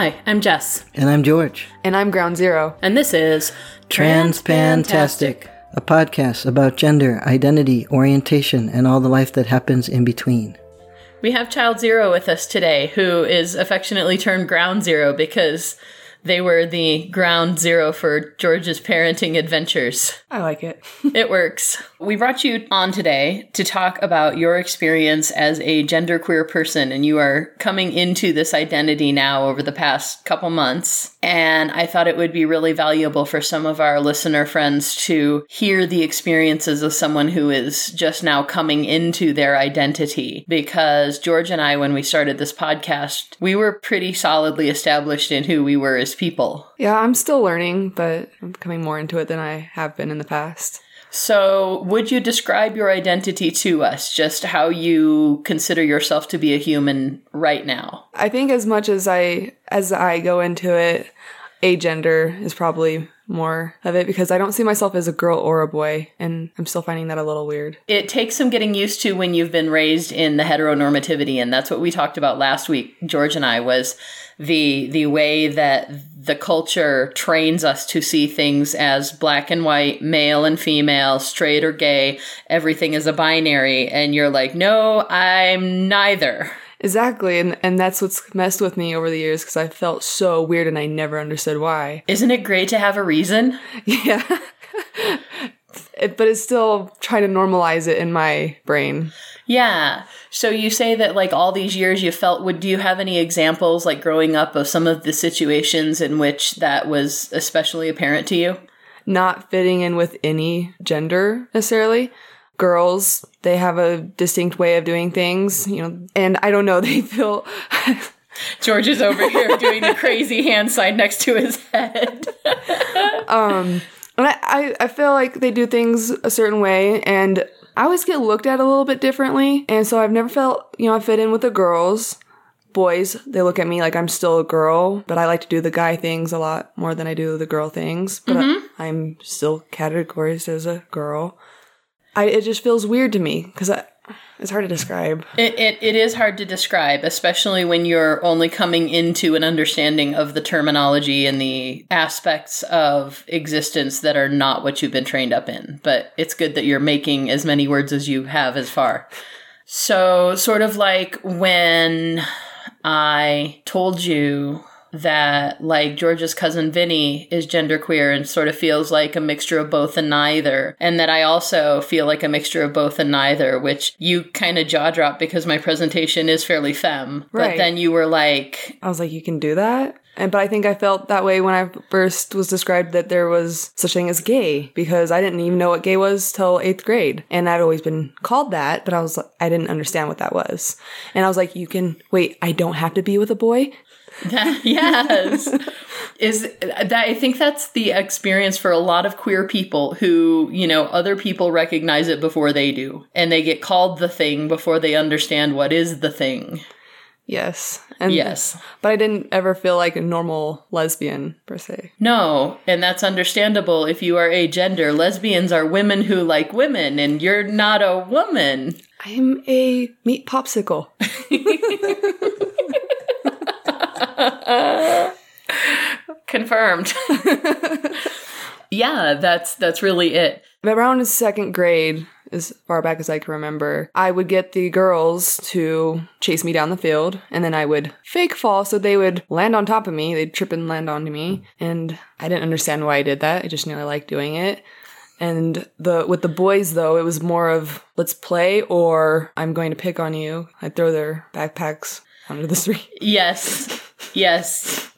[0.00, 1.68] Hi, I'm Jess, And I'm George.
[1.84, 2.74] And I'm Ground Zero.
[2.80, 3.52] and this is
[3.90, 10.56] Transpantastic, a podcast about gender, identity, orientation, and all the life that happens in between.
[11.20, 15.76] We have Child Zero with us today, who is affectionately termed Ground Zero because
[16.22, 20.12] they were the ground zero for George's parenting adventures.
[20.30, 20.84] I like it.
[21.12, 21.82] It works.
[21.98, 27.04] We brought you on today to talk about your experience as a genderqueer person, and
[27.04, 31.16] you are coming into this identity now over the past couple months.
[31.22, 35.44] And I thought it would be really valuable for some of our listener friends to
[35.48, 40.44] hear the experiences of someone who is just now coming into their identity.
[40.48, 45.44] Because George and I, when we started this podcast, we were pretty solidly established in
[45.44, 46.66] who we were as people.
[46.78, 50.18] Yeah, I'm still learning, but I'm coming more into it than I have been in
[50.18, 50.82] the past.
[51.12, 54.14] So, would you describe your identity to us?
[54.14, 58.06] Just how you consider yourself to be a human right now?
[58.14, 61.12] I think as much as I as I go into it,
[61.64, 65.62] agender is probably more of it because I don't see myself as a girl or
[65.62, 67.78] a boy, and I'm still finding that a little weird.
[67.88, 71.70] It takes some getting used to when you've been raised in the heteronormativity, and that's
[71.70, 72.96] what we talked about last week.
[73.06, 73.96] George and I was
[74.38, 75.90] the the way that
[76.22, 81.62] the culture trains us to see things as black and white, male and female, straight
[81.62, 82.18] or gay.
[82.48, 86.50] Everything is a binary, and you're like, no, I'm neither.
[86.82, 90.42] Exactly, and and that's what's messed with me over the years because I felt so
[90.42, 92.04] weird and I never understood why.
[92.08, 93.58] Isn't it great to have a reason?
[93.86, 94.22] Yeah.
[95.94, 99.12] It, but it's still trying to normalize it in my brain.
[99.46, 100.04] Yeah.
[100.30, 103.18] So you say that like all these years you felt would do you have any
[103.18, 108.26] examples like growing up of some of the situations in which that was especially apparent
[108.28, 108.56] to you?
[109.06, 112.10] Not fitting in with any gender necessarily.
[112.60, 116.80] Girls, they have a distinct way of doing things, you know, and I don't know,
[116.82, 117.46] they feel
[118.60, 122.28] George is over here doing the crazy hand sign next to his head.
[123.28, 123.80] Um,
[124.18, 127.44] and I, I, feel like they do things a certain way and
[127.76, 129.64] I always get looked at a little bit differently.
[129.68, 132.18] And so I've never felt, you know, I fit in with the girls.
[132.72, 135.60] Boys, they look at me like I'm still a girl, but I like to do
[135.60, 138.18] the guy things a lot more than I do the girl things.
[138.18, 141.38] But I, I'm still categorized as a girl.
[142.16, 143.70] I, it just feels weird to me because
[144.38, 145.24] it's hard to describe.
[145.36, 150.14] It, it it is hard to describe, especially when you're only coming into an understanding
[150.14, 155.32] of the terminology and the aspects of existence that are not what you've been trained
[155.32, 155.80] up in.
[155.82, 159.08] But it's good that you're making as many words as you have as far.
[159.66, 162.22] So, sort of like when
[162.82, 169.16] I told you that like George's cousin Vinny is genderqueer and sort of feels like
[169.16, 170.76] a mixture of both and neither.
[170.80, 174.58] And that I also feel like a mixture of both and neither, which you kind
[174.58, 177.26] of jaw drop because my presentation is fairly femme.
[177.32, 180.00] But then you were like, I was like, you can do that?
[180.16, 183.28] And but I think I felt that way when I first was described that there
[183.28, 186.84] was such thing as gay because I didn't even know what gay was till eighth
[186.84, 190.34] grade, and I'd always been called that, but I was I didn't understand what that
[190.34, 190.76] was,
[191.14, 193.72] and I was like, you can wait, I don't have to be with a boy.
[194.64, 195.48] yes.
[196.18, 200.66] Is that i think that's the experience for a lot of queer people who you
[200.66, 203.06] know other people recognize it before they do.
[203.14, 206.60] And they get called the thing before they understand what is the thing.
[207.30, 208.60] Yes, and yes.
[208.82, 211.92] but I didn't ever feel like a normal lesbian per se.
[212.00, 212.58] no.
[212.66, 214.96] And that's understandable if you are agender.
[214.96, 218.80] lesbians are women who like women and you're not a woman.
[219.04, 220.88] I'm a meat popsicle.
[226.26, 226.92] confirmed
[228.70, 233.90] yeah that's that's really it Around second grade, as far back as I can remember,
[233.94, 237.94] I would get the girls to chase me down the field, and then I would
[238.04, 240.14] fake fall so they would land on top of me.
[240.14, 243.46] They'd trip and land onto me, and I didn't understand why I did that.
[243.46, 244.62] I just knew I liked doing it.
[245.18, 249.70] And the with the boys though, it was more of let's play or I'm going
[249.70, 250.48] to pick on you.
[250.60, 252.86] I'd throw their backpacks onto the street.
[253.00, 253.79] Yes.
[254.14, 254.88] Yes.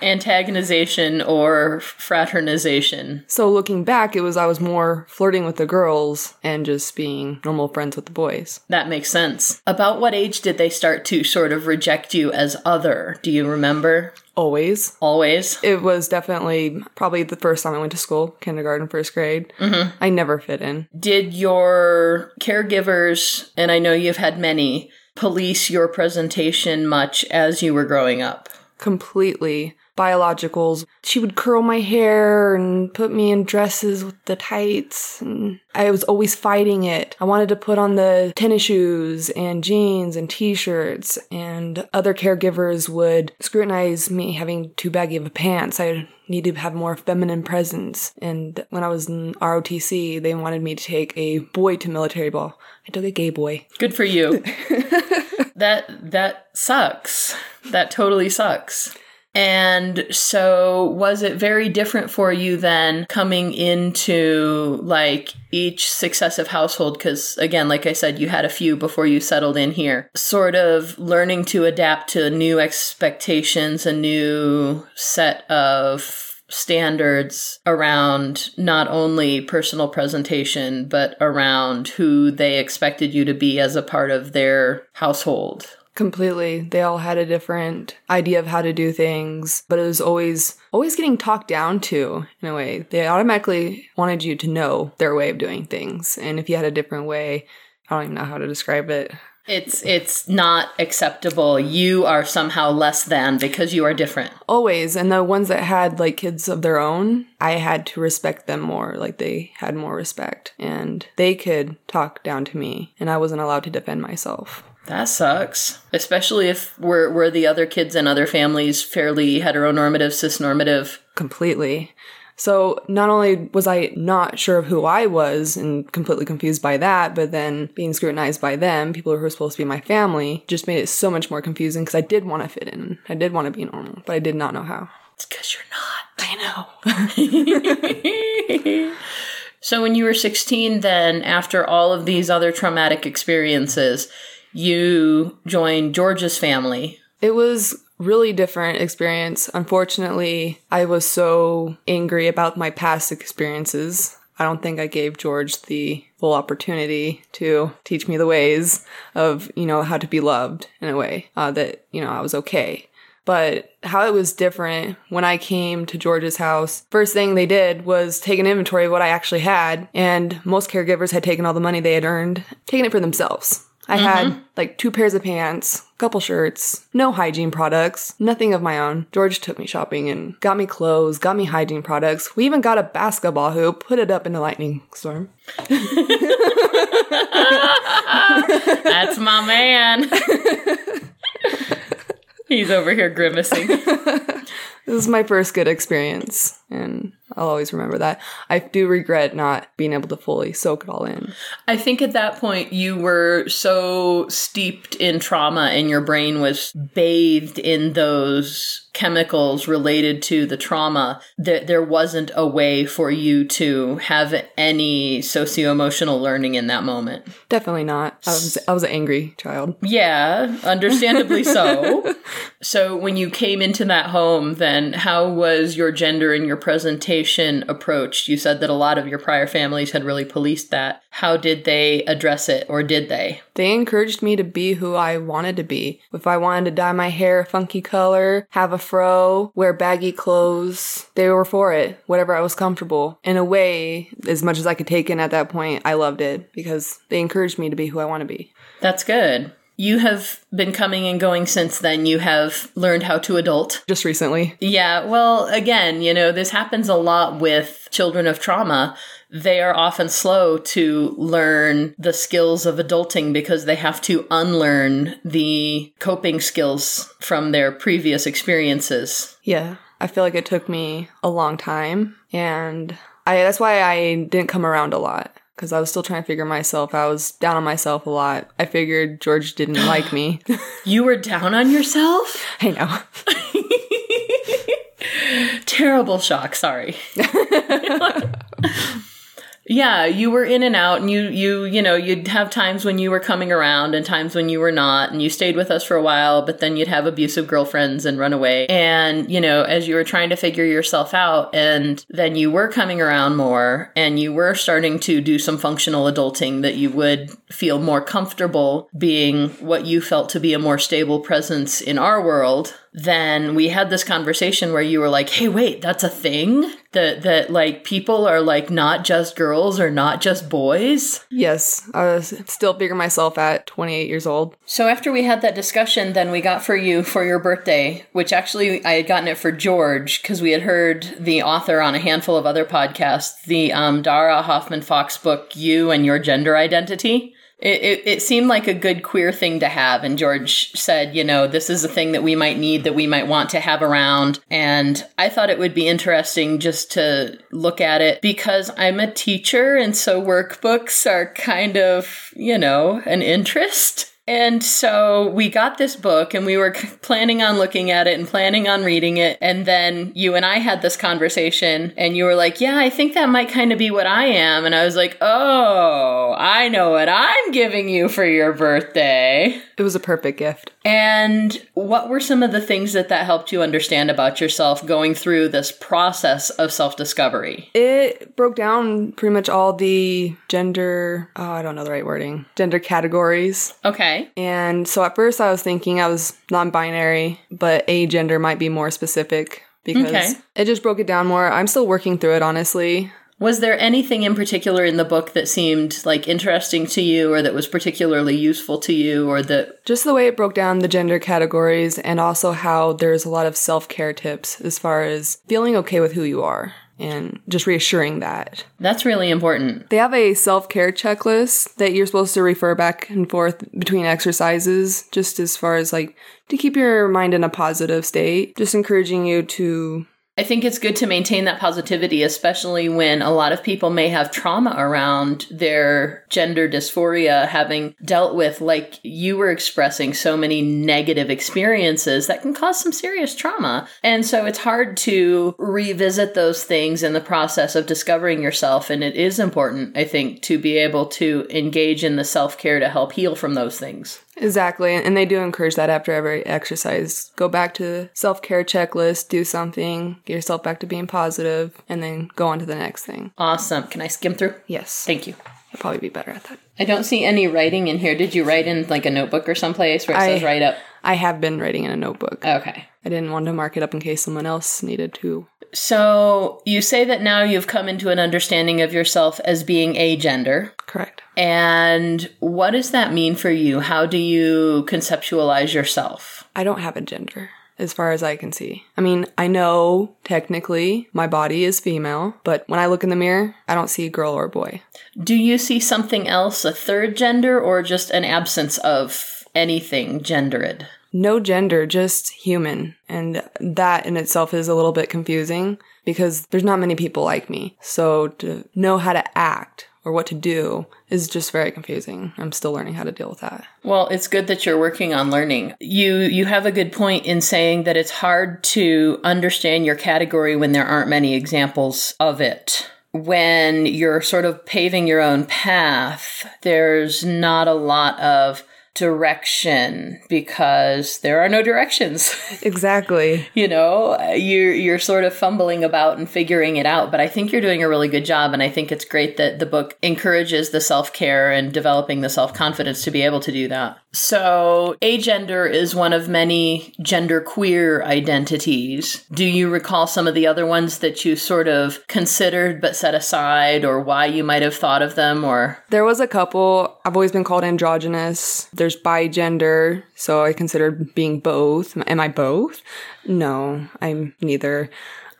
[0.00, 3.24] Antagonization or fraternization.
[3.26, 7.40] So looking back, it was I was more flirting with the girls and just being
[7.44, 8.60] normal friends with the boys.
[8.68, 9.60] That makes sense.
[9.66, 13.18] About what age did they start to sort of reject you as other?
[13.22, 14.14] Do you remember?
[14.36, 14.96] Always.
[15.00, 15.62] Always?
[15.62, 19.52] It was definitely probably the first time I went to school, kindergarten, first grade.
[19.58, 19.90] Mm-hmm.
[20.00, 20.88] I never fit in.
[20.98, 27.74] Did your caregivers, and I know you've had many, police your presentation much as you
[27.74, 28.48] were growing up?
[28.78, 29.76] Completely.
[30.00, 30.86] Biologicals.
[31.02, 35.20] She would curl my hair and put me in dresses with the tights.
[35.20, 37.16] And I was always fighting it.
[37.20, 42.88] I wanted to put on the tennis shoes and jeans and t-shirts and other caregivers
[42.88, 45.78] would scrutinize me having too baggy of a pants.
[45.78, 48.14] I need to have more feminine presence.
[48.22, 52.30] And when I was in ROTC, they wanted me to take a boy to military
[52.30, 52.58] ball.
[52.88, 53.66] I took a gay boy.
[53.78, 54.38] Good for you.
[55.56, 57.34] that that sucks.
[57.70, 58.96] That totally sucks.
[59.34, 66.98] And so was it very different for you then coming into like each successive household?
[66.98, 70.10] Because again, like I said, you had a few before you settled in here.
[70.16, 78.88] Sort of learning to adapt to new expectations, a new set of standards around not
[78.88, 84.32] only personal presentation, but around who they expected you to be as a part of
[84.32, 85.76] their household.
[85.94, 86.60] Completely.
[86.60, 90.56] They all had a different idea of how to do things, but it was always
[90.72, 92.86] always getting talked down to in a way.
[92.90, 96.16] They automatically wanted you to know their way of doing things.
[96.16, 97.46] And if you had a different way,
[97.88, 99.12] I don't even know how to describe it.
[99.46, 101.58] It's it's not acceptable.
[101.58, 104.32] You are somehow less than because you are different.
[104.48, 104.94] Always.
[104.94, 108.60] And the ones that had like kids of their own, I had to respect them
[108.60, 108.94] more.
[108.96, 113.40] Like they had more respect and they could talk down to me and I wasn't
[113.40, 114.62] allowed to defend myself.
[114.90, 115.80] That sucks.
[115.92, 120.98] Especially if we're, we're the other kids and other families fairly heteronormative, cisnormative.
[121.14, 121.92] Completely.
[122.34, 126.76] So not only was I not sure of who I was and completely confused by
[126.78, 130.42] that, but then being scrutinized by them, people who were supposed to be my family,
[130.48, 132.98] just made it so much more confusing because I did want to fit in.
[133.08, 134.88] I did want to be normal, but I did not know how.
[135.14, 136.06] It's because you're not.
[136.18, 136.34] I
[138.82, 138.94] know.
[139.60, 144.10] so when you were 16, then after all of these other traumatic experiences,
[144.52, 147.00] you joined George's family.
[147.20, 149.50] It was really different experience.
[149.52, 154.16] Unfortunately, I was so angry about my past experiences.
[154.38, 159.50] I don't think I gave George the full opportunity to teach me the ways of,
[159.54, 162.34] you know, how to be loved in a way uh, that, you know, I was
[162.34, 162.86] okay.
[163.26, 167.84] But how it was different when I came to George's house, first thing they did
[167.84, 169.88] was take an inventory of what I actually had.
[169.92, 173.66] And most caregivers had taken all the money they had earned, taken it for themselves.
[173.90, 174.04] I mm-hmm.
[174.04, 179.08] had like two pairs of pants, couple shirts, no hygiene products, nothing of my own.
[179.10, 182.36] George took me shopping and got me clothes, got me hygiene products.
[182.36, 185.30] We even got a basketball hoop, put it up in the lightning storm.
[188.84, 190.08] That's my man.
[192.46, 193.66] He's over here grimacing.
[193.66, 194.46] this
[194.86, 196.59] is my first good experience,
[197.40, 198.20] I'll always remember that.
[198.50, 201.32] I do regret not being able to fully soak it all in.
[201.66, 206.72] I think at that point you were so steeped in trauma and your brain was
[206.72, 213.44] bathed in those chemicals related to the trauma that there wasn't a way for you
[213.44, 217.24] to have any socio-emotional learning in that moment.
[217.48, 218.18] Definitely not.
[218.26, 219.76] I was I was an angry child.
[219.82, 222.14] Yeah, understandably so.
[222.62, 227.64] so when you came into that home then how was your gender and your presentation
[227.68, 228.28] approached?
[228.28, 231.02] You said that a lot of your prior families had really policed that.
[231.10, 233.42] How did they address it or did they?
[233.60, 236.00] They encouraged me to be who I wanted to be.
[236.14, 240.12] If I wanted to dye my hair a funky color, have a fro, wear baggy
[240.12, 243.18] clothes, they were for it, whatever I was comfortable.
[243.22, 246.22] In a way, as much as I could take in at that point, I loved
[246.22, 248.50] it because they encouraged me to be who I want to be.
[248.80, 249.52] That's good.
[249.76, 252.06] You have been coming and going since then.
[252.06, 253.84] You have learned how to adult.
[253.86, 254.56] Just recently.
[254.60, 255.04] Yeah.
[255.04, 258.96] Well, again, you know, this happens a lot with children of trauma.
[259.32, 265.16] They are often slow to learn the skills of adulting because they have to unlearn
[265.24, 269.36] the coping skills from their previous experiences.
[269.44, 269.76] Yeah.
[270.00, 272.96] I feel like it took me a long time and
[273.26, 276.26] I that's why I didn't come around a lot because I was still trying to
[276.26, 276.94] figure myself.
[276.94, 278.50] I was down on myself a lot.
[278.58, 280.40] I figured George didn't like me.
[280.86, 282.44] you were down on yourself?
[282.62, 282.98] I know.
[285.66, 286.54] Terrible shock.
[286.54, 286.96] Sorry.
[289.72, 292.98] Yeah, you were in and out and you you you know, you'd have times when
[292.98, 295.84] you were coming around and times when you were not and you stayed with us
[295.84, 298.66] for a while, but then you'd have abusive girlfriends and run away.
[298.66, 302.66] And, you know, as you were trying to figure yourself out and then you were
[302.66, 307.30] coming around more and you were starting to do some functional adulting that you would
[307.48, 312.20] feel more comfortable being what you felt to be a more stable presence in our
[312.20, 316.72] world then we had this conversation where you were like, "Hey, wait, that's a thing?
[316.92, 322.04] That that like people are like not just girls or not just boys?" Yes, I
[322.04, 324.56] was still figuring myself at 28 years old.
[324.64, 328.32] So after we had that discussion, then we got for you for your birthday, which
[328.32, 332.00] actually I had gotten it for George because we had heard the author on a
[332.00, 337.34] handful of other podcasts, the um, Dara Hoffman Fox book, "You and Your Gender Identity."
[337.60, 340.04] It, it, it seemed like a good queer thing to have.
[340.04, 343.06] And George said, you know, this is a thing that we might need, that we
[343.06, 344.40] might want to have around.
[344.50, 349.12] And I thought it would be interesting just to look at it because I'm a
[349.12, 349.76] teacher.
[349.76, 354.10] And so workbooks are kind of, you know, an interest.
[354.30, 356.70] And so we got this book and we were
[357.02, 359.36] planning on looking at it and planning on reading it.
[359.40, 363.14] And then you and I had this conversation and you were like, Yeah, I think
[363.14, 364.64] that might kind of be what I am.
[364.64, 369.60] And I was like, Oh, I know what I'm giving you for your birthday.
[369.76, 370.70] It was a perfect gift.
[370.84, 375.14] And what were some of the things that that helped you understand about yourself going
[375.14, 377.68] through this process of self discovery?
[377.74, 382.46] It broke down pretty much all the gender, oh, I don't know the right wording,
[382.56, 383.74] gender categories.
[383.84, 384.30] Okay.
[384.36, 388.68] And so at first I was thinking I was non binary, but agender might be
[388.68, 390.32] more specific because Okay.
[390.56, 391.50] it just broke it down more.
[391.50, 393.12] I'm still working through it, honestly.
[393.40, 397.40] Was there anything in particular in the book that seemed like interesting to you or
[397.40, 400.88] that was particularly useful to you or that Just the way it broke down the
[400.88, 405.38] gender categories and also how there's a lot of self care tips as far as
[405.48, 408.64] feeling okay with who you are and just reassuring that.
[408.78, 409.88] that's really important?
[409.88, 414.04] They have a self care checklist that you're supposed to refer back and forth between
[414.04, 416.14] exercises, just as far as like
[416.48, 420.06] to keep your mind in a positive state, just encouraging you to.
[420.40, 424.08] I think it's good to maintain that positivity, especially when a lot of people may
[424.08, 430.62] have trauma around their gender dysphoria, having dealt with, like you were expressing, so many
[430.62, 433.86] negative experiences that can cause some serious trauma.
[434.02, 438.88] And so it's hard to revisit those things in the process of discovering yourself.
[438.88, 442.80] And it is important, I think, to be able to engage in the self care
[442.80, 444.24] to help heal from those things.
[444.40, 444.94] Exactly.
[444.94, 447.30] And they do encourage that after every exercise.
[447.36, 451.80] Go back to the self care checklist, do something, get yourself back to being positive,
[451.88, 453.32] and then go on to the next thing.
[453.38, 453.84] Awesome.
[453.84, 454.54] Can I skim through?
[454.66, 455.04] Yes.
[455.04, 455.34] Thank you.
[455.72, 456.58] I'll probably be better at that.
[456.78, 458.14] I don't see any writing in here.
[458.16, 460.76] Did you write in like a notebook or someplace where it I- says write up?
[461.02, 462.44] I have been writing in a notebook.
[462.44, 462.84] Okay.
[463.04, 465.46] I didn't want to mark it up in case someone else needed to.
[465.72, 470.76] So you say that now you've come into an understanding of yourself as being agender.
[470.86, 471.22] Correct.
[471.36, 473.80] And what does that mean for you?
[473.80, 476.44] How do you conceptualize yourself?
[476.54, 477.48] I don't have a gender
[477.80, 478.84] as far as I can see.
[478.96, 483.16] I mean, I know technically my body is female, but when I look in the
[483.16, 484.82] mirror, I don't see a girl or a boy.
[485.18, 490.86] Do you see something else, a third gender, or just an absence of anything gendered?
[491.12, 492.94] No gender, just human.
[493.08, 497.50] And that in itself is a little bit confusing because there's not many people like
[497.50, 497.76] me.
[497.80, 502.32] So to know how to act or what to do is just very confusing.
[502.38, 503.66] I'm still learning how to deal with that.
[503.84, 505.74] Well, it's good that you're working on learning.
[505.80, 510.56] You you have a good point in saying that it's hard to understand your category
[510.56, 512.90] when there aren't many examples of it.
[513.12, 518.62] When you're sort of paving your own path, there's not a lot of
[518.94, 522.34] direction because there are no directions.
[522.62, 523.46] Exactly.
[523.54, 527.52] you know you're you're sort of fumbling about and figuring it out but i think
[527.52, 530.70] you're doing a really good job and i think it's great that the book encourages
[530.70, 535.94] the self-care and developing the self-confidence to be able to do that so agender is
[535.94, 541.24] one of many gender queer identities do you recall some of the other ones that
[541.24, 545.44] you sort of considered but set aside or why you might have thought of them
[545.44, 546.98] or There was a couple.
[547.04, 548.64] I've always been called androgynous.
[548.72, 551.96] There's bigender, so I considered being both.
[552.06, 552.82] Am I both?
[553.26, 554.90] No, I'm neither.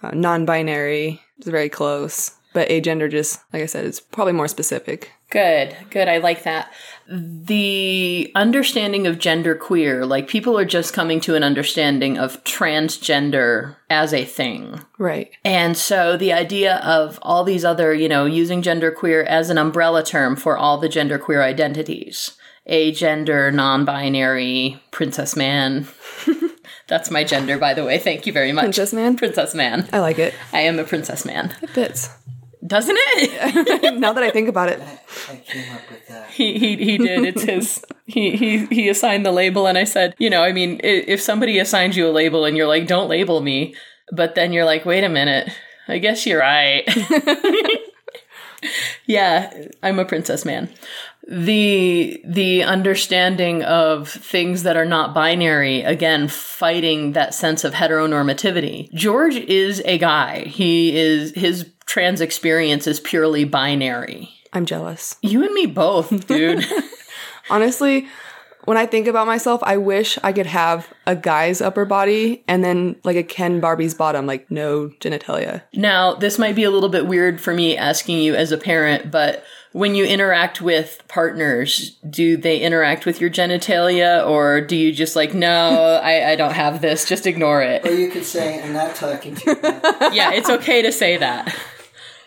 [0.02, 5.12] Uh, non-binary is very close, but agender just, like I said, is probably more specific.
[5.30, 6.08] Good, good.
[6.08, 6.72] I like that.
[7.08, 13.76] The understanding of gender queer, like people are just coming to an understanding of transgender
[13.88, 14.80] as a thing.
[14.98, 15.30] Right.
[15.44, 19.58] And so the idea of all these other, you know, using gender queer as an
[19.58, 22.36] umbrella term for all the gender queer identities
[22.68, 25.88] agender, non binary, princess man.
[26.88, 27.98] That's my gender, by the way.
[27.98, 28.64] Thank you very much.
[28.64, 29.16] Princess man?
[29.16, 29.88] Princess man.
[29.92, 30.34] I like it.
[30.52, 31.54] I am a princess man.
[31.62, 32.10] It fits.
[32.66, 33.94] Doesn't it?
[34.00, 34.80] now that I think about it.
[35.28, 36.30] I came up with that.
[36.30, 37.24] He he he did.
[37.24, 37.84] It's his.
[38.06, 41.58] He he he assigned the label, and I said, you know, I mean, if somebody
[41.58, 43.74] assigns you a label and you're like, don't label me,
[44.12, 45.50] but then you're like, wait a minute,
[45.88, 46.86] I guess you're right.
[49.06, 49.52] Yeah,
[49.82, 50.68] I'm a princess man.
[51.26, 58.92] The the understanding of things that are not binary, again, fighting that sense of heteronormativity.
[58.92, 60.40] George is a guy.
[60.44, 64.30] He is his trans experience is purely binary.
[64.52, 65.16] I'm jealous.
[65.22, 66.64] You and me both, dude.
[67.50, 68.06] Honestly,
[68.64, 72.62] when I think about myself, I wish I could have a guy's upper body and
[72.62, 75.62] then like a Ken Barbie's bottom, like no genitalia.
[75.74, 79.10] now, this might be a little bit weird for me asking you as a parent,
[79.10, 79.42] but
[79.72, 85.16] when you interact with partners, do they interact with your genitalia or do you just
[85.16, 87.84] like, no, I, I don't have this, just ignore it?
[87.84, 90.14] Or you could say, I'm not talking to you.
[90.14, 91.52] Yeah, it's okay to say that.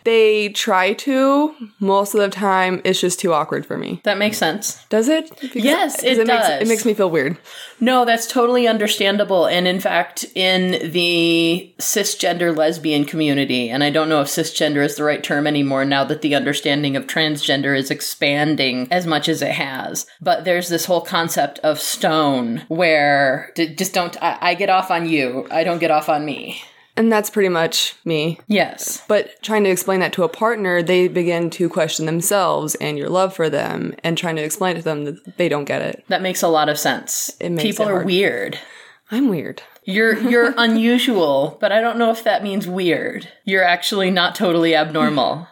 [0.03, 1.53] They try to.
[1.79, 4.01] Most of the time, it's just too awkward for me.
[4.03, 4.83] That makes sense.
[4.89, 5.29] Does it?
[5.39, 6.61] Because- Yes, it makes, does.
[6.61, 7.37] It makes me feel weird.
[7.79, 9.45] No, that's totally understandable.
[9.45, 14.95] And in fact, in the cisgender lesbian community, and I don't know if cisgender is
[14.95, 19.41] the right term anymore now that the understanding of transgender is expanding as much as
[19.41, 20.05] it has.
[20.21, 24.91] But there's this whole concept of stone where d- just don't, I, I get off
[24.91, 26.61] on you, I don't get off on me.
[26.95, 28.39] And that's pretty much me.
[28.47, 29.03] Yes.
[29.07, 33.09] But trying to explain that to a partner, they begin to question themselves and your
[33.09, 36.03] love for them and trying to explain to them that they don't get it.
[36.09, 37.35] That makes a lot of sense.
[37.39, 38.59] It makes People it are weird.
[39.09, 39.63] I'm weird.
[39.85, 43.27] You're you're unusual, but I don't know if that means weird.
[43.43, 45.47] You're actually not totally abnormal.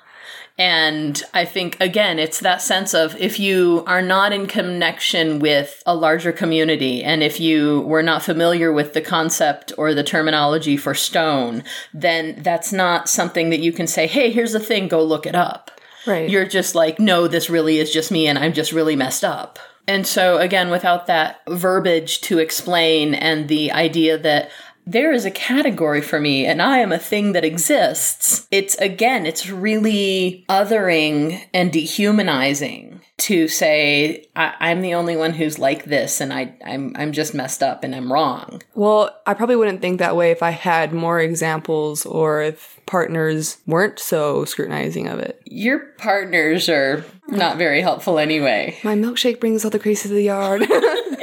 [0.57, 5.81] And I think again, it's that sense of if you are not in connection with
[5.85, 10.77] a larger community and if you were not familiar with the concept or the terminology
[10.77, 15.03] for stone, then that's not something that you can say, "Hey, here's the thing, go
[15.03, 15.71] look it up."
[16.05, 16.29] Right.
[16.29, 19.59] You're just like, no, this really is just me and I'm just really messed up.
[19.87, 24.51] And so, again, without that verbiage to explain and the idea that
[24.85, 29.25] there is a category for me and I am a thing that exists, it's again,
[29.25, 36.19] it's really othering and dehumanizing to say, I- I'm the only one who's like this
[36.21, 38.61] and I- I'm-, I'm just messed up and I'm wrong.
[38.73, 43.57] Well, I probably wouldn't think that way if I had more examples or if partners
[43.67, 45.39] weren't so scrutinizing of it.
[45.45, 48.77] Your partners are not very helpful anyway.
[48.83, 50.65] My milkshake brings all the crazy to the yard.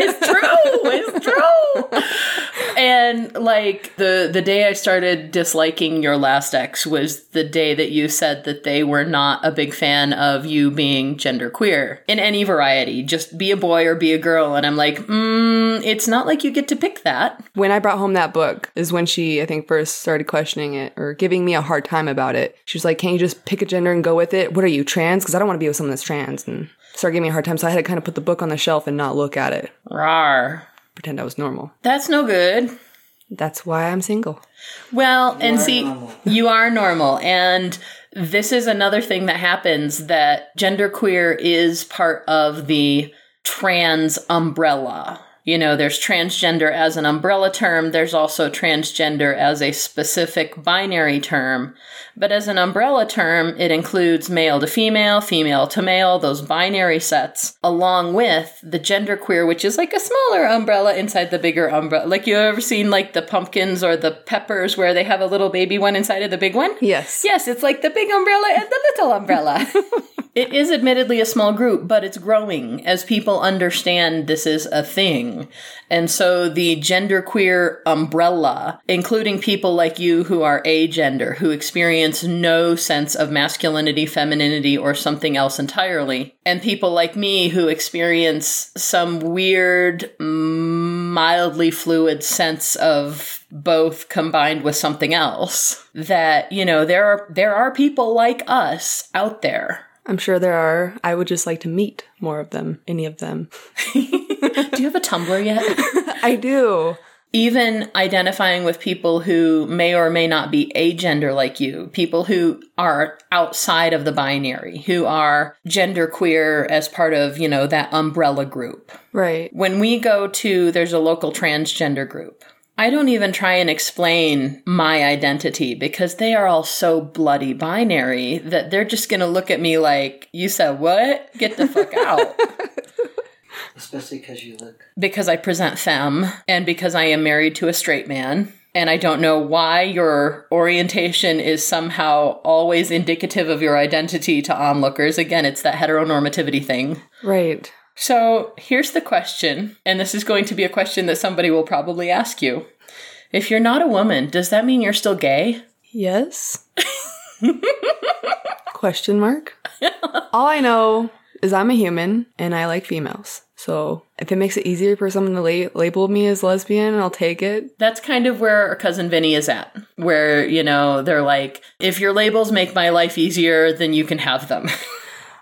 [0.01, 0.91] It's true.
[0.93, 2.01] It's true.
[2.79, 7.91] And like the the day I started disliking your last ex was the day that
[7.91, 12.45] you said that they were not a big fan of you being genderqueer in any
[12.45, 13.03] variety.
[13.03, 14.55] Just be a boy or be a girl.
[14.55, 17.45] And I'm like, mm, it's not like you get to pick that.
[17.55, 20.93] when I brought home that book is when she, I think, first started questioning it
[20.97, 22.57] or giving me a hard time about it.
[22.65, 24.55] She was like, Can't you just pick a gender and go with it?
[24.55, 25.25] What are you, trans?
[25.25, 26.47] Because I don't want to be with someone that's trans.
[26.47, 27.59] And started giving me a hard time.
[27.59, 29.37] So I had to kind of put the book on the shelf and not look
[29.37, 30.69] at it, Rar.
[30.99, 31.71] Pretend I was normal.
[31.83, 32.77] That's no good.
[33.31, 34.41] That's why I'm single.
[34.93, 36.13] Well, and see, normal.
[36.25, 37.19] you are normal.
[37.21, 37.79] And
[38.15, 45.25] this is another thing that happens that genderqueer is part of the trans umbrella.
[45.49, 51.21] You know, there's transgender as an umbrella term, there's also transgender as a specific binary
[51.21, 51.75] term.
[52.15, 57.01] But as an umbrella term, it includes male to female, female to male, those binary
[57.01, 62.07] sets, along with the genderqueer, which is like a smaller umbrella inside the bigger umbrella.
[62.07, 65.49] Like you ever seen like the pumpkins or the peppers where they have a little
[65.49, 66.77] baby one inside of the big one?
[66.83, 67.23] Yes.
[67.25, 69.67] Yes, it's like the big umbrella and the little umbrella.
[70.39, 74.85] it is admittedly a small group, but it's growing as people understand this is a
[74.85, 75.49] thing.
[75.91, 82.77] And so the genderqueer umbrella, including people like you who are agender, who experience no
[82.77, 89.19] sense of masculinity, femininity, or something else entirely, and people like me who experience some
[89.19, 97.27] weird, mildly fluid sense of both combined with something else that you know there are
[97.31, 100.97] there are people like us out there I'm sure there are.
[101.05, 103.51] I would just like to meet more of them, any of them.
[103.93, 105.63] do you have a tumblr yet
[106.23, 106.97] I do.
[107.33, 112.63] even identifying with people who may or may not be agender like you, people who
[112.79, 118.47] are outside of the binary, who are genderqueer as part of, you know, that umbrella
[118.47, 118.91] group.
[119.13, 119.55] Right.
[119.55, 122.45] When we go to, there's a local transgender group.
[122.79, 128.39] I don't even try and explain my identity because they are all so bloody binary
[128.39, 131.29] that they're just going to look at me like, you said what?
[131.37, 132.39] Get the fuck out.
[133.77, 134.85] Especially because you look.
[134.97, 138.53] because I present femme and because I am married to a straight man.
[138.75, 144.57] And I don't know why your orientation is somehow always indicative of your identity to
[144.57, 145.19] onlookers.
[145.19, 147.01] Again, it's that heteronormativity thing.
[147.25, 147.73] Right.
[148.01, 151.65] So here's the question, and this is going to be a question that somebody will
[151.65, 152.65] probably ask you.
[153.33, 155.63] If you're not a woman, does that mean you're still gay?
[155.91, 156.65] Yes.
[158.73, 159.57] Question mark?
[160.33, 161.11] All I know
[161.43, 163.43] is I'm a human and I like females.
[163.57, 167.11] So if it makes it easier for someone to la- label me as lesbian, I'll
[167.11, 167.77] take it.
[167.81, 171.99] That's kind of where our cousin Vinny is at, where, you know, they're like, if
[171.99, 174.69] your labels make my life easier, then you can have them.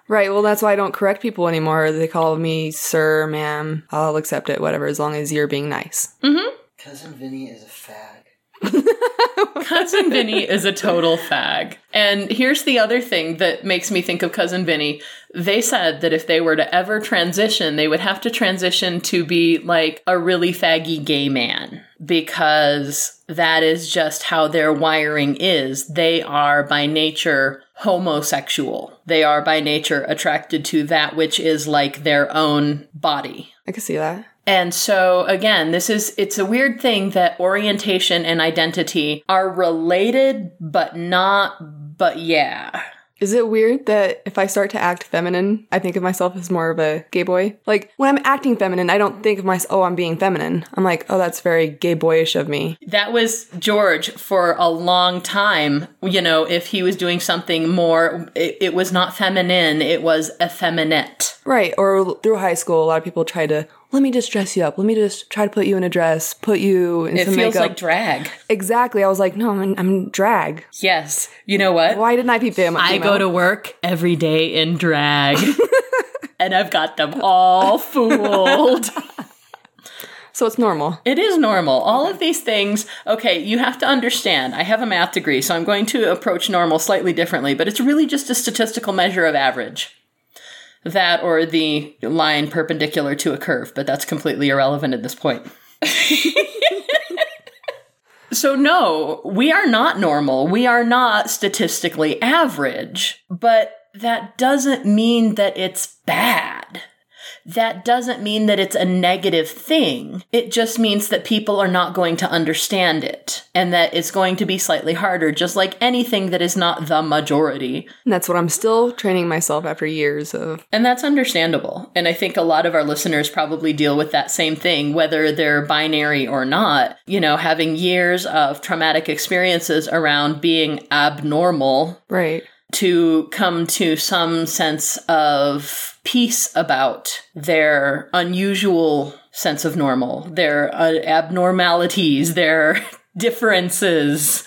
[0.09, 0.31] Right.
[0.31, 1.90] Well, that's why I don't correct people anymore.
[1.90, 3.85] They call me sir, ma'am.
[3.90, 6.14] I'll accept it, whatever, as long as you're being nice.
[6.23, 6.57] Mm-hmm.
[6.79, 8.26] Cousin Vinny is a fag.
[9.64, 11.77] Cousin Vinny is a total fag.
[11.92, 15.03] And here's the other thing that makes me think of Cousin Vinny.
[15.35, 19.25] They said that if they were to ever transition, they would have to transition to
[19.25, 25.88] be like a really faggy gay man because that is just how their wiring is.
[25.88, 29.01] They are by nature homosexual.
[29.05, 33.53] They are by nature attracted to that which is like their own body.
[33.66, 34.25] I can see that.
[34.46, 40.52] And so again, this is it's a weird thing that orientation and identity are related
[40.61, 41.56] but not
[41.98, 42.82] but yeah.
[43.18, 46.50] Is it weird that if I start to act feminine, I think of myself as
[46.50, 47.56] more of a gay boy?
[47.64, 50.66] Like, when I'm acting feminine, I don't think of myself, oh, I'm being feminine.
[50.74, 52.76] I'm like, oh, that's very gay boyish of me.
[52.87, 55.87] That was George for a long time.
[56.02, 60.30] You know, if he was doing something more, it, it was not feminine, it was
[60.42, 61.36] effeminate.
[61.46, 61.72] Right.
[61.78, 64.64] Or through high school, a lot of people try to, let me just dress you
[64.64, 64.76] up.
[64.78, 67.35] Let me just try to put you in a dress, put you in It some
[67.35, 67.68] feels makeup.
[67.68, 68.30] like drag.
[68.48, 69.04] exactly.
[69.04, 70.64] I was like, no, I'm in, I'm in drag.
[70.80, 71.28] Yes.
[71.46, 71.96] You know what?
[71.96, 72.80] Why didn't I be female?
[72.82, 75.38] I go to work every day in drag.
[76.40, 78.90] and I've got them all fooled.
[80.32, 81.00] So it's normal.
[81.06, 81.80] It is normal.
[81.80, 84.54] All of these things, okay, you have to understand.
[84.54, 87.80] I have a math degree, so I'm going to approach normal slightly differently, but it's
[87.80, 89.96] really just a statistical measure of average.
[90.87, 95.46] That or the line perpendicular to a curve, but that's completely irrelevant at this point.
[98.33, 100.46] so, no, we are not normal.
[100.46, 106.83] We are not statistically average, but that doesn't mean that it's bad
[107.46, 110.24] that doesn't mean that it's a negative thing.
[110.32, 114.37] It just means that people are not going to understand it and that it's going
[114.37, 117.88] to be slightly harder, just like anything that is not the majority.
[118.04, 120.66] And that's what I'm still training myself after years of.
[120.72, 121.90] And that's understandable.
[121.94, 125.30] And I think a lot of our listeners probably deal with that same thing, whether
[125.30, 126.98] they're binary or not.
[127.06, 132.44] You know, having years of traumatic experiences around being abnormal Right.
[132.72, 140.94] To come to some sense of peace about their unusual sense of normal, their uh,
[141.05, 142.85] abnormalities, their
[143.16, 144.44] differences.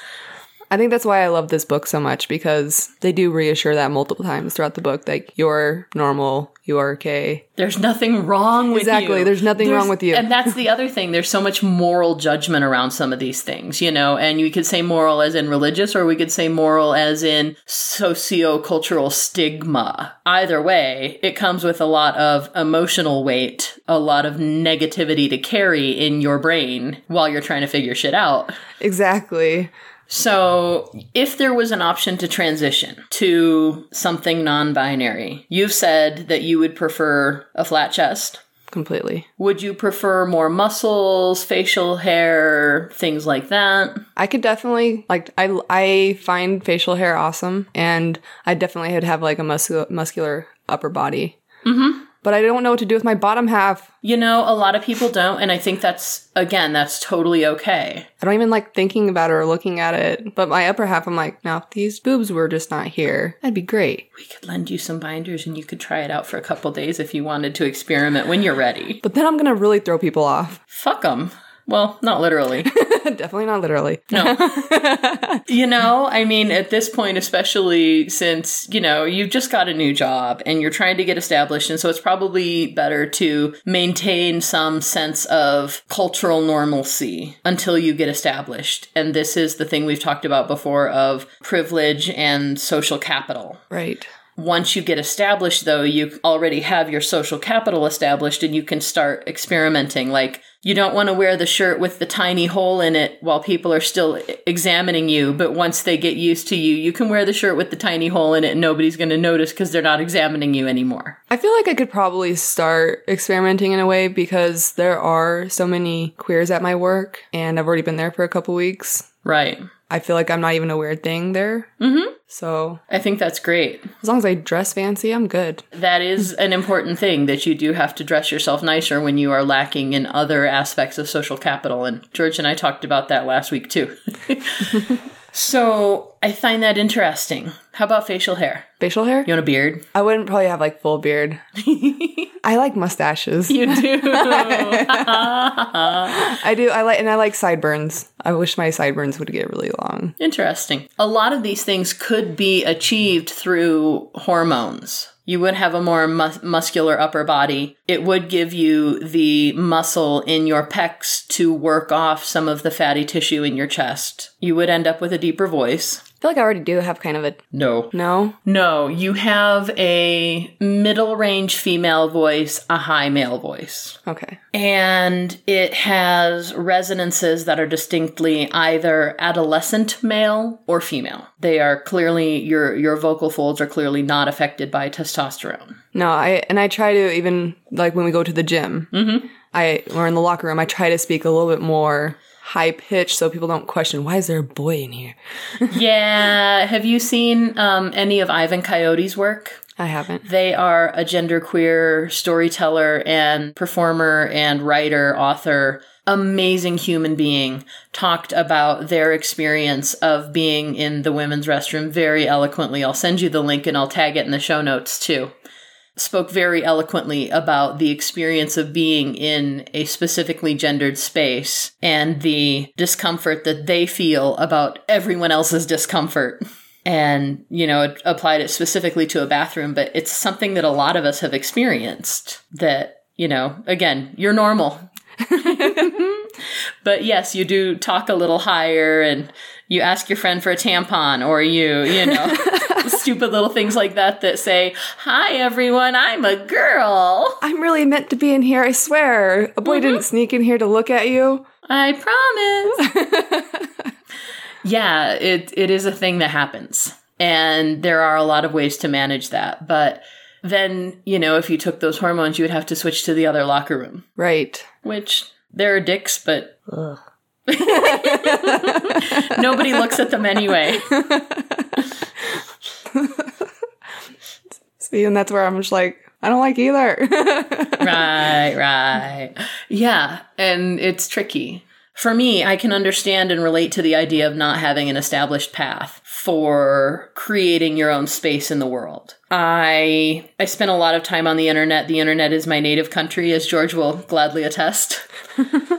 [0.72, 3.90] I think that's why I love this book so much because they do reassure that
[3.90, 5.08] multiple times throughout the book.
[5.08, 7.48] Like, you're normal, you are okay.
[7.56, 8.90] There's nothing wrong with you.
[8.92, 10.14] Exactly, there's nothing wrong with you.
[10.14, 11.12] And that's the other thing.
[11.12, 14.66] There's so much moral judgment around some of these things, you know, and you could
[14.66, 20.14] say moral as in religious, or we could say moral as in socio-cultural stigma.
[20.28, 25.38] Either way, it comes with a lot of emotional weight, a lot of negativity to
[25.40, 28.54] carry in your brain while you're trying to figure shit out.
[28.80, 29.72] Exactly.
[30.12, 36.42] So, if there was an option to transition to something non binary, you've said that
[36.42, 38.40] you would prefer a flat chest.
[38.72, 39.28] Completely.
[39.38, 43.98] Would you prefer more muscles, facial hair, things like that?
[44.18, 49.22] I could definitely like I I find facial hair awesome, and I definitely would have
[49.22, 51.38] like a muscular muscular upper body.
[51.66, 52.06] Mm-hmm.
[52.22, 53.92] But I don't know what to do with my bottom half.
[54.02, 58.08] You know, a lot of people don't, and I think that's, again, that's totally okay.
[58.22, 60.36] I don't even like thinking about it or looking at it.
[60.36, 63.54] But my upper half, I'm like, now if these boobs were just not here, that'd
[63.54, 64.10] be great.
[64.18, 66.72] We could lend you some binders and you could try it out for a couple
[66.72, 69.00] days if you wanted to experiment when you're ready.
[69.02, 70.62] But then I'm gonna really throw people off.
[70.68, 71.32] Fuck them.
[71.70, 72.64] Well, not literally.
[73.04, 74.00] definitely not literally.
[74.12, 74.36] No.
[75.48, 79.74] you know, I mean, at this point, especially since, you know, you've just got a
[79.74, 81.70] new job and you're trying to get established.
[81.70, 88.10] And so it's probably better to maintain some sense of cultural normalcy until you get
[88.10, 88.90] established.
[88.96, 93.58] And this is the thing we've talked about before of privilege and social capital.
[93.70, 94.08] Right.
[94.40, 98.80] Once you get established, though, you already have your social capital established and you can
[98.80, 100.10] start experimenting.
[100.10, 103.42] Like, you don't want to wear the shirt with the tiny hole in it while
[103.42, 107.26] people are still examining you, but once they get used to you, you can wear
[107.26, 109.82] the shirt with the tiny hole in it and nobody's going to notice because they're
[109.82, 111.22] not examining you anymore.
[111.30, 115.68] I feel like I could probably start experimenting in a way because there are so
[115.68, 119.12] many queers at my work, and I've already been there for a couple weeks.
[119.24, 119.60] Right.
[119.92, 121.68] I feel like I'm not even a weird thing there.
[121.82, 122.14] Mm-hmm.
[122.28, 123.82] So I think that's great.
[124.02, 125.64] as long as I dress fancy, I'm good.
[125.72, 129.32] That is an important thing that you do have to dress yourself nicer when you
[129.32, 131.86] are lacking in other aspects of social capital.
[131.86, 133.98] And George and I talked about that last week too.
[135.32, 137.52] So I find that interesting.
[137.74, 138.66] How about facial hair?
[138.80, 139.24] Facial hair?
[139.26, 139.86] You want a beard?
[139.94, 141.40] I wouldn't probably have like full beard.
[142.50, 143.52] I like mustaches.
[143.52, 144.02] You do.
[144.12, 144.16] I
[146.58, 146.72] do.
[146.72, 148.10] I like and I like sideburns.
[148.22, 150.16] I wish my sideburns would get really long.
[150.18, 150.90] Interesting.
[150.98, 155.10] A lot of these things could be achieved through hormones.
[155.26, 157.78] You would have a more mus- muscular upper body.
[157.88, 162.72] It would give you the muscle in your pecs to work off some of the
[162.72, 164.32] fatty tissue in your chest.
[164.40, 166.02] You would end up with a deeper voice.
[166.20, 167.90] I feel like I already do have kind of a No.
[167.94, 168.34] no.
[168.44, 174.00] No, you have a middle range female voice, a high male voice.
[174.06, 174.38] Okay.
[174.54, 181.26] And it has resonances that are distinctly either adolescent male or female.
[181.40, 185.78] They are clearly your your vocal folds are clearly not affected by testosterone.
[185.94, 188.90] No, I and I try to even like when we go to the gym.
[188.92, 189.26] Mm-hmm.
[189.54, 192.18] I or in the locker room, I try to speak a little bit more
[192.50, 195.16] high pitch so people don't question why is there a boy in here.
[195.74, 199.64] yeah, have you seen um, any of Ivan Coyote's work?
[199.78, 200.28] I haven't.
[200.28, 208.90] They are a genderqueer storyteller and performer and writer, author, amazing human being, talked about
[208.90, 212.84] their experience of being in the women's restroom very eloquently.
[212.84, 215.32] I'll send you the link and I'll tag it in the show notes too.
[216.00, 222.72] Spoke very eloquently about the experience of being in a specifically gendered space and the
[222.78, 226.42] discomfort that they feel about everyone else's discomfort.
[226.86, 230.70] And you know it applied it specifically to a bathroom but it's something that a
[230.70, 234.80] lot of us have experienced that you know again you're normal.
[236.84, 239.32] But yes you do talk a little higher and
[239.68, 242.38] you ask your friend for a tampon or you you know
[242.90, 248.10] stupid little things like that that say hi everyone i'm a girl I'm really meant
[248.12, 249.52] to be in here, I swear.
[249.58, 250.04] A boy didn't mm-hmm.
[250.04, 251.46] sneak in here to look at you.
[251.70, 253.94] i promise
[254.64, 258.78] yeah it it is a thing that happens and there are a lot of ways
[258.78, 260.02] to manage that but
[260.44, 263.26] then you know if you took those hormones you would have to switch to the
[263.28, 264.64] other locker room Right.
[264.84, 266.60] which there are dicks but
[269.40, 270.80] nobody looks at them anyway
[274.80, 276.98] See, and that's where I'm just like, I don't like either.
[277.80, 279.34] right right.
[279.70, 281.66] Yeah and it's tricky.
[281.94, 285.54] For me i can understand and relate to the idea of not having an established
[285.54, 289.16] path for creating your own space in the world.
[289.32, 291.88] I i spent a lot of time on the internet.
[291.88, 295.00] The internet is my native country as george will gladly attest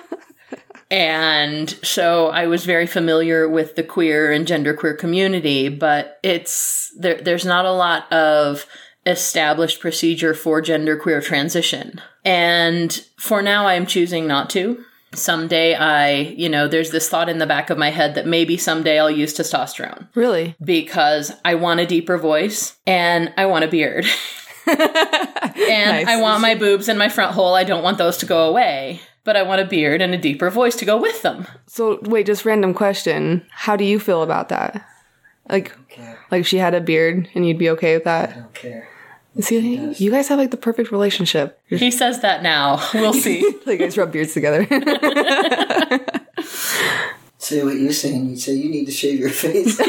[0.90, 7.20] and so I was very familiar with the queer and genderqueer community, but it's there,
[7.20, 8.66] there's not a lot of
[9.06, 12.00] established procedure for genderqueer transition.
[12.24, 14.84] And for now, I'm choosing not to.
[15.14, 18.56] Someday I, you know, there's this thought in the back of my head that maybe
[18.56, 20.54] someday I'll use testosterone really?
[20.62, 24.06] because I want a deeper voice and I want a beard.
[24.66, 24.78] and
[25.70, 26.06] Nice.
[26.06, 27.54] I want my boobs and my front hole.
[27.54, 30.50] I don't want those to go away, but I want a beard and a deeper
[30.50, 31.46] voice to go with them.
[31.66, 33.46] So, wait, just random question.
[33.50, 34.86] How do you feel about that?
[35.48, 35.72] Like,
[36.30, 38.30] like if she had a beard and you'd be okay with that?
[38.30, 38.88] I don't care.
[39.38, 41.60] See, you guys have like the perfect relationship.
[41.68, 42.84] You're He says that now.
[42.94, 43.42] We'll see.
[43.66, 44.66] like, you guys rub beards together.
[47.38, 48.30] Say what you're saying.
[48.30, 49.80] You'd say you need to shave your face.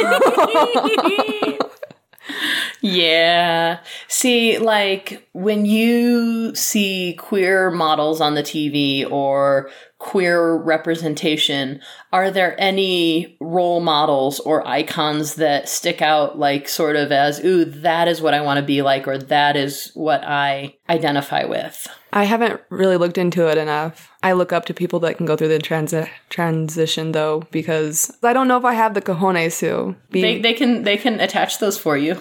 [2.82, 3.80] Yeah.
[4.08, 11.80] See, like when you see queer models on the TV or queer representation,
[12.12, 17.66] are there any role models or icons that stick out like sort of as, ooh,
[17.66, 21.88] that is what I want to be like or that is what I identify with?
[22.12, 24.10] I haven't really looked into it enough.
[24.24, 28.34] I look up to people that can go through the transi- transition though, because I
[28.34, 30.22] don't know if I have the cojones to be.
[30.22, 32.20] They, they can they can attach those for you.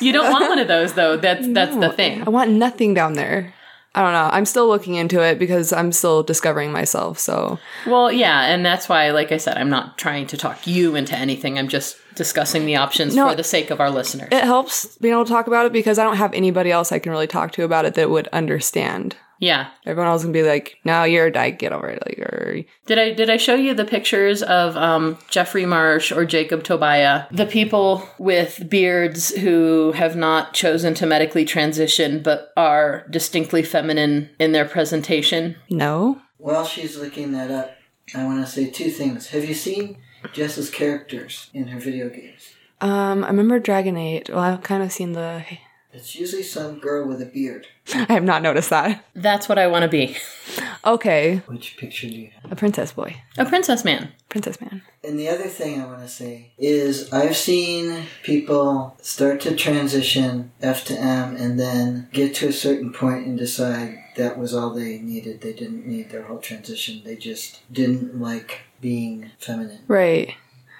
[0.00, 1.16] You don't want one of those though.
[1.16, 2.22] That's that's the thing.
[2.26, 3.54] I want nothing down there.
[3.96, 4.28] I don't know.
[4.32, 7.18] I'm still looking into it because I'm still discovering myself.
[7.20, 10.96] So Well, yeah, and that's why, like I said, I'm not trying to talk you
[10.96, 11.60] into anything.
[11.60, 14.28] I'm just discussing the options No, for the sake of our listeners.
[14.32, 16.98] it helps being able to talk about it because I don't have anybody else I
[16.98, 19.16] can really talk to about it that would understand.
[19.44, 19.68] Yeah.
[19.84, 21.58] Everyone else can be like, "No, you're a dyke.
[21.58, 25.18] Get over it." Like, or Did I did I show you the pictures of um,
[25.28, 31.44] Jeffrey Marsh or Jacob Tobia, the people with beards who have not chosen to medically
[31.44, 35.56] transition but are distinctly feminine in their presentation?
[35.68, 36.20] no.
[36.38, 37.74] While she's looking that up,
[38.14, 39.28] I want to say two things.
[39.28, 39.96] Have you seen
[40.34, 42.54] Jess's characters in her video games?
[42.82, 44.28] Um, I remember Dragon Age.
[44.28, 45.42] Well, I've kind of seen the.
[45.94, 47.66] It's usually some girl with a beard.
[47.94, 49.04] I have not noticed that.
[49.14, 50.16] That's what I want to be.
[50.84, 52.52] Okay, Which picture do you have?
[52.52, 54.12] a princess boy, A princess man.
[54.28, 54.82] princess man.
[55.02, 60.50] And the other thing I want to say is I've seen people start to transition
[60.60, 64.70] F to M and then get to a certain point and decide that was all
[64.74, 65.40] they needed.
[65.40, 67.00] They didn't need their whole transition.
[67.04, 69.80] They just didn't like being feminine.
[69.88, 70.34] Right.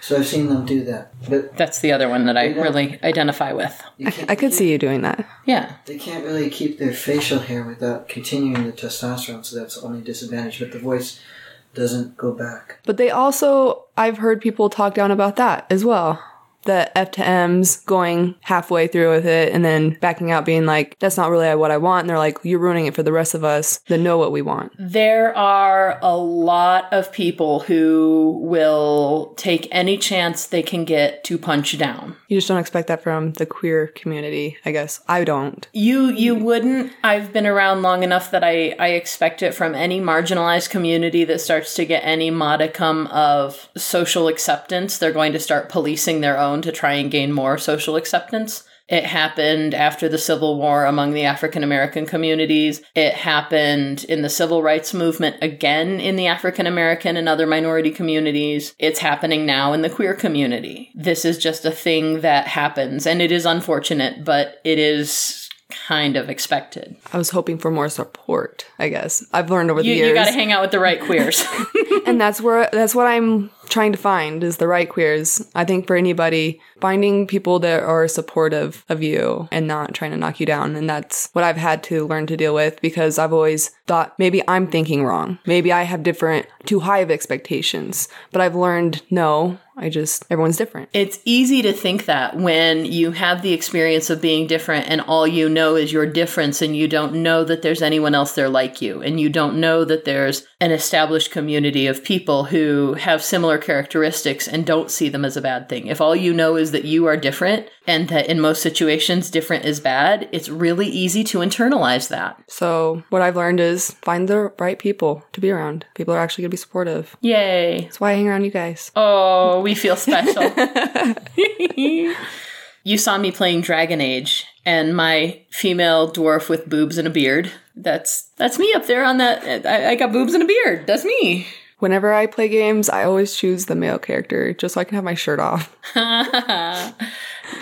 [0.05, 1.15] So I've seen them do that.
[1.31, 3.83] But That's the other one that I really identify with.
[4.05, 5.27] I, I could see you doing that.
[5.47, 5.77] Yeah.
[5.87, 10.03] They can't really keep their facial hair without continuing the testosterone, so that's the only
[10.03, 10.59] disadvantage.
[10.59, 11.21] But the voice
[11.73, 12.81] doesn't go back.
[12.85, 16.23] But they also, I've heard people talk down about that as well.
[16.65, 20.99] The F to M's going halfway through with it and then backing out, being like,
[20.99, 22.01] that's not really what I want.
[22.01, 24.43] And they're like, you're ruining it for the rest of us that know what we
[24.43, 24.73] want.
[24.79, 31.39] There are a lot of people who will take any chance they can get to
[31.39, 32.17] punch down.
[32.29, 35.01] You just don't expect that from the queer community, I guess.
[35.09, 35.67] I don't.
[35.73, 36.93] You you wouldn't.
[37.03, 41.41] I've been around long enough that I I expect it from any marginalized community that
[41.41, 44.99] starts to get any modicum of social acceptance.
[44.99, 48.65] They're going to start policing their own to try and gain more social acceptance.
[48.87, 52.83] It happened after the Civil War among the African American communities.
[52.95, 57.91] It happened in the civil rights movement again in the African American and other minority
[57.91, 58.75] communities.
[58.79, 60.91] It's happening now in the queer community.
[60.95, 65.49] This is just a thing that happens and it is unfortunate, but it is
[65.89, 66.95] kind of expected.
[67.11, 69.25] I was hoping for more support, I guess.
[69.33, 70.09] I've learned over the You, years.
[70.09, 71.43] you got to hang out with the right queers.
[72.07, 75.47] and that's where that's what I'm trying to find is the right queers.
[75.55, 80.17] I think for anybody, finding people that are supportive of you and not trying to
[80.17, 80.77] knock you down.
[80.77, 84.43] And that's what I've had to learn to deal with because I've always thought maybe
[84.49, 85.39] I'm thinking wrong.
[85.47, 88.09] Maybe I have different, too high of expectations.
[88.33, 90.89] But I've learned no, I just, everyone's different.
[90.93, 95.27] It's easy to think that when you have the experience of being different and all
[95.27, 98.81] you know is your difference and you don't know that there's anyone else there like
[98.81, 103.59] you and you don't know that there's an established community of people who have similar
[103.59, 105.89] characteristics and don't see them as a bad thing.
[105.89, 109.65] If all you know is that you are different and that in most situations different
[109.65, 112.41] is bad, it's really easy to internalize that.
[112.49, 115.87] So what I've learned is find the right people to be around.
[115.95, 117.17] People are actually going to be supportive.
[117.21, 117.83] Yay.
[117.83, 118.91] That's why I hang around you guys.
[118.97, 120.53] Oh, we feel special.
[122.85, 127.51] you saw me playing Dragon Age and my female dwarf with boobs and a beard.
[127.77, 129.67] That's that's me up there on that.
[129.67, 130.87] I, I got boobs and a beard.
[130.87, 131.47] That's me.
[131.85, 135.05] Whenever I play games, I always choose the male character just so I can have
[135.05, 135.77] my shirt off.
[135.95, 136.95] I,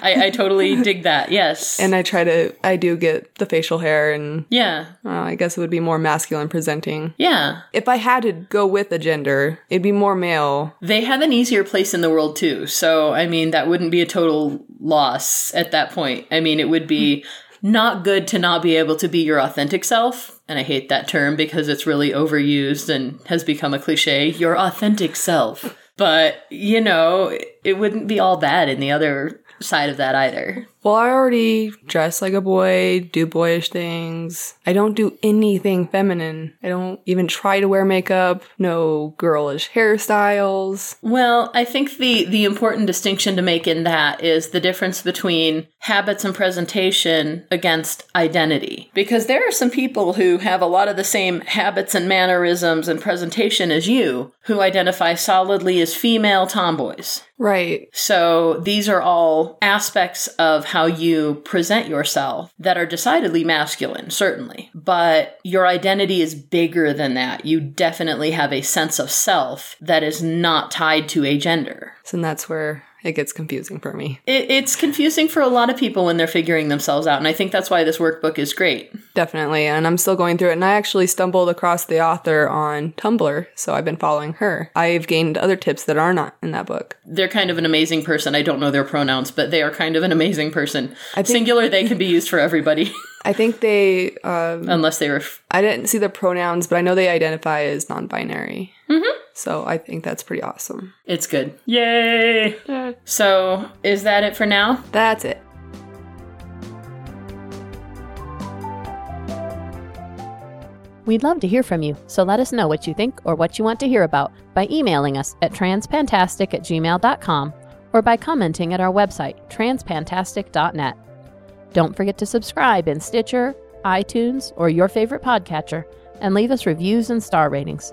[0.00, 1.32] I totally dig that.
[1.32, 1.80] Yes.
[1.82, 4.86] And I try to, I do get the facial hair, and yeah.
[5.04, 7.14] uh, I guess it would be more masculine presenting.
[7.16, 7.62] Yeah.
[7.72, 10.72] If I had to go with a gender, it'd be more male.
[10.80, 12.68] They have an easier place in the world too.
[12.68, 16.28] So, I mean, that wouldn't be a total loss at that point.
[16.30, 17.24] I mean, it would be
[17.60, 20.40] not good to not be able to be your authentic self.
[20.52, 24.28] And I hate that term because it's really overused and has become a cliche.
[24.28, 25.78] Your authentic self.
[25.96, 30.68] But, you know, it wouldn't be all bad in the other side of that either.
[30.82, 34.54] Well, I already dress like a boy, do boyish things.
[34.66, 36.54] I don't do anything feminine.
[36.62, 40.96] I don't even try to wear makeup, no girlish hairstyles.
[41.00, 45.68] Well, I think the the important distinction to make in that is the difference between
[45.78, 48.90] habits and presentation against identity.
[48.94, 52.88] Because there are some people who have a lot of the same habits and mannerisms
[52.88, 57.22] and presentation as you who identify solidly as female tomboys.
[57.38, 57.88] Right.
[57.92, 64.70] So these are all aspects of how you present yourself that are decidedly masculine, certainly.
[64.74, 67.44] But your identity is bigger than that.
[67.44, 71.92] You definitely have a sense of self that is not tied to a gender.
[72.04, 74.20] So that's where it gets confusing for me.
[74.26, 77.32] It, it's confusing for a lot of people when they're figuring themselves out, and I
[77.32, 78.92] think that's why this workbook is great.
[79.14, 79.66] Definitely.
[79.66, 80.54] And I'm still going through it.
[80.54, 83.46] And I actually stumbled across the author on Tumblr.
[83.54, 84.70] So I've been following her.
[84.74, 86.96] I've gained other tips that are not in that book.
[87.04, 88.34] They're kind of an amazing person.
[88.34, 90.94] I don't know their pronouns, but they are kind of an amazing person.
[91.14, 92.92] think- Singular, they can be used for everybody,
[93.24, 96.94] I think they, um, unless they were I didn't see the pronouns, but I know
[96.94, 98.72] they identify as non binary.
[98.92, 99.20] Mm-hmm.
[99.32, 100.92] So I think that's pretty awesome.
[101.06, 101.58] It's good.
[101.64, 102.56] Yay!
[103.04, 104.82] So, is that it for now?
[104.92, 105.40] That's it.
[111.06, 113.58] We'd love to hear from you, so let us know what you think or what
[113.58, 117.52] you want to hear about by emailing us at transpantastic at gmail.com
[117.92, 120.96] or by commenting at our website, transpantastic.net.
[121.72, 125.84] Don't forget to subscribe in Stitcher, iTunes, or your favorite podcatcher,
[126.20, 127.92] and leave us reviews and star ratings.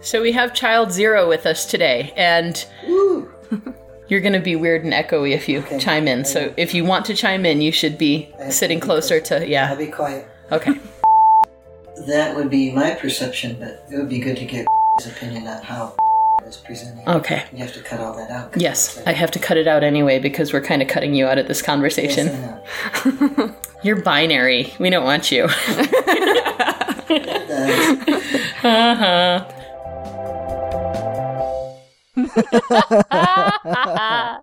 [0.00, 2.64] So we have child zero with us today, and
[4.08, 5.78] you're going to be weird and echoey if you Okay.
[5.78, 6.24] chime in.
[6.24, 9.74] So if you want to chime in, you should be sitting closer to I'll yeah.
[9.74, 10.26] be quiet.
[10.52, 10.72] Okay.
[12.06, 14.64] That would be my perception, but it would be good to get
[14.98, 15.96] his opinion on how
[16.46, 17.06] is presenting.
[17.08, 17.42] Okay.
[17.52, 18.52] You have to cut all that out.
[18.56, 21.38] Yes, I have to cut it out anyway because we're kind of cutting you out
[21.38, 22.26] of this Yes, conversation.
[22.28, 23.54] Know.
[23.82, 24.74] You're binary.
[24.80, 25.44] We don't want you.
[28.64, 29.44] uh huh.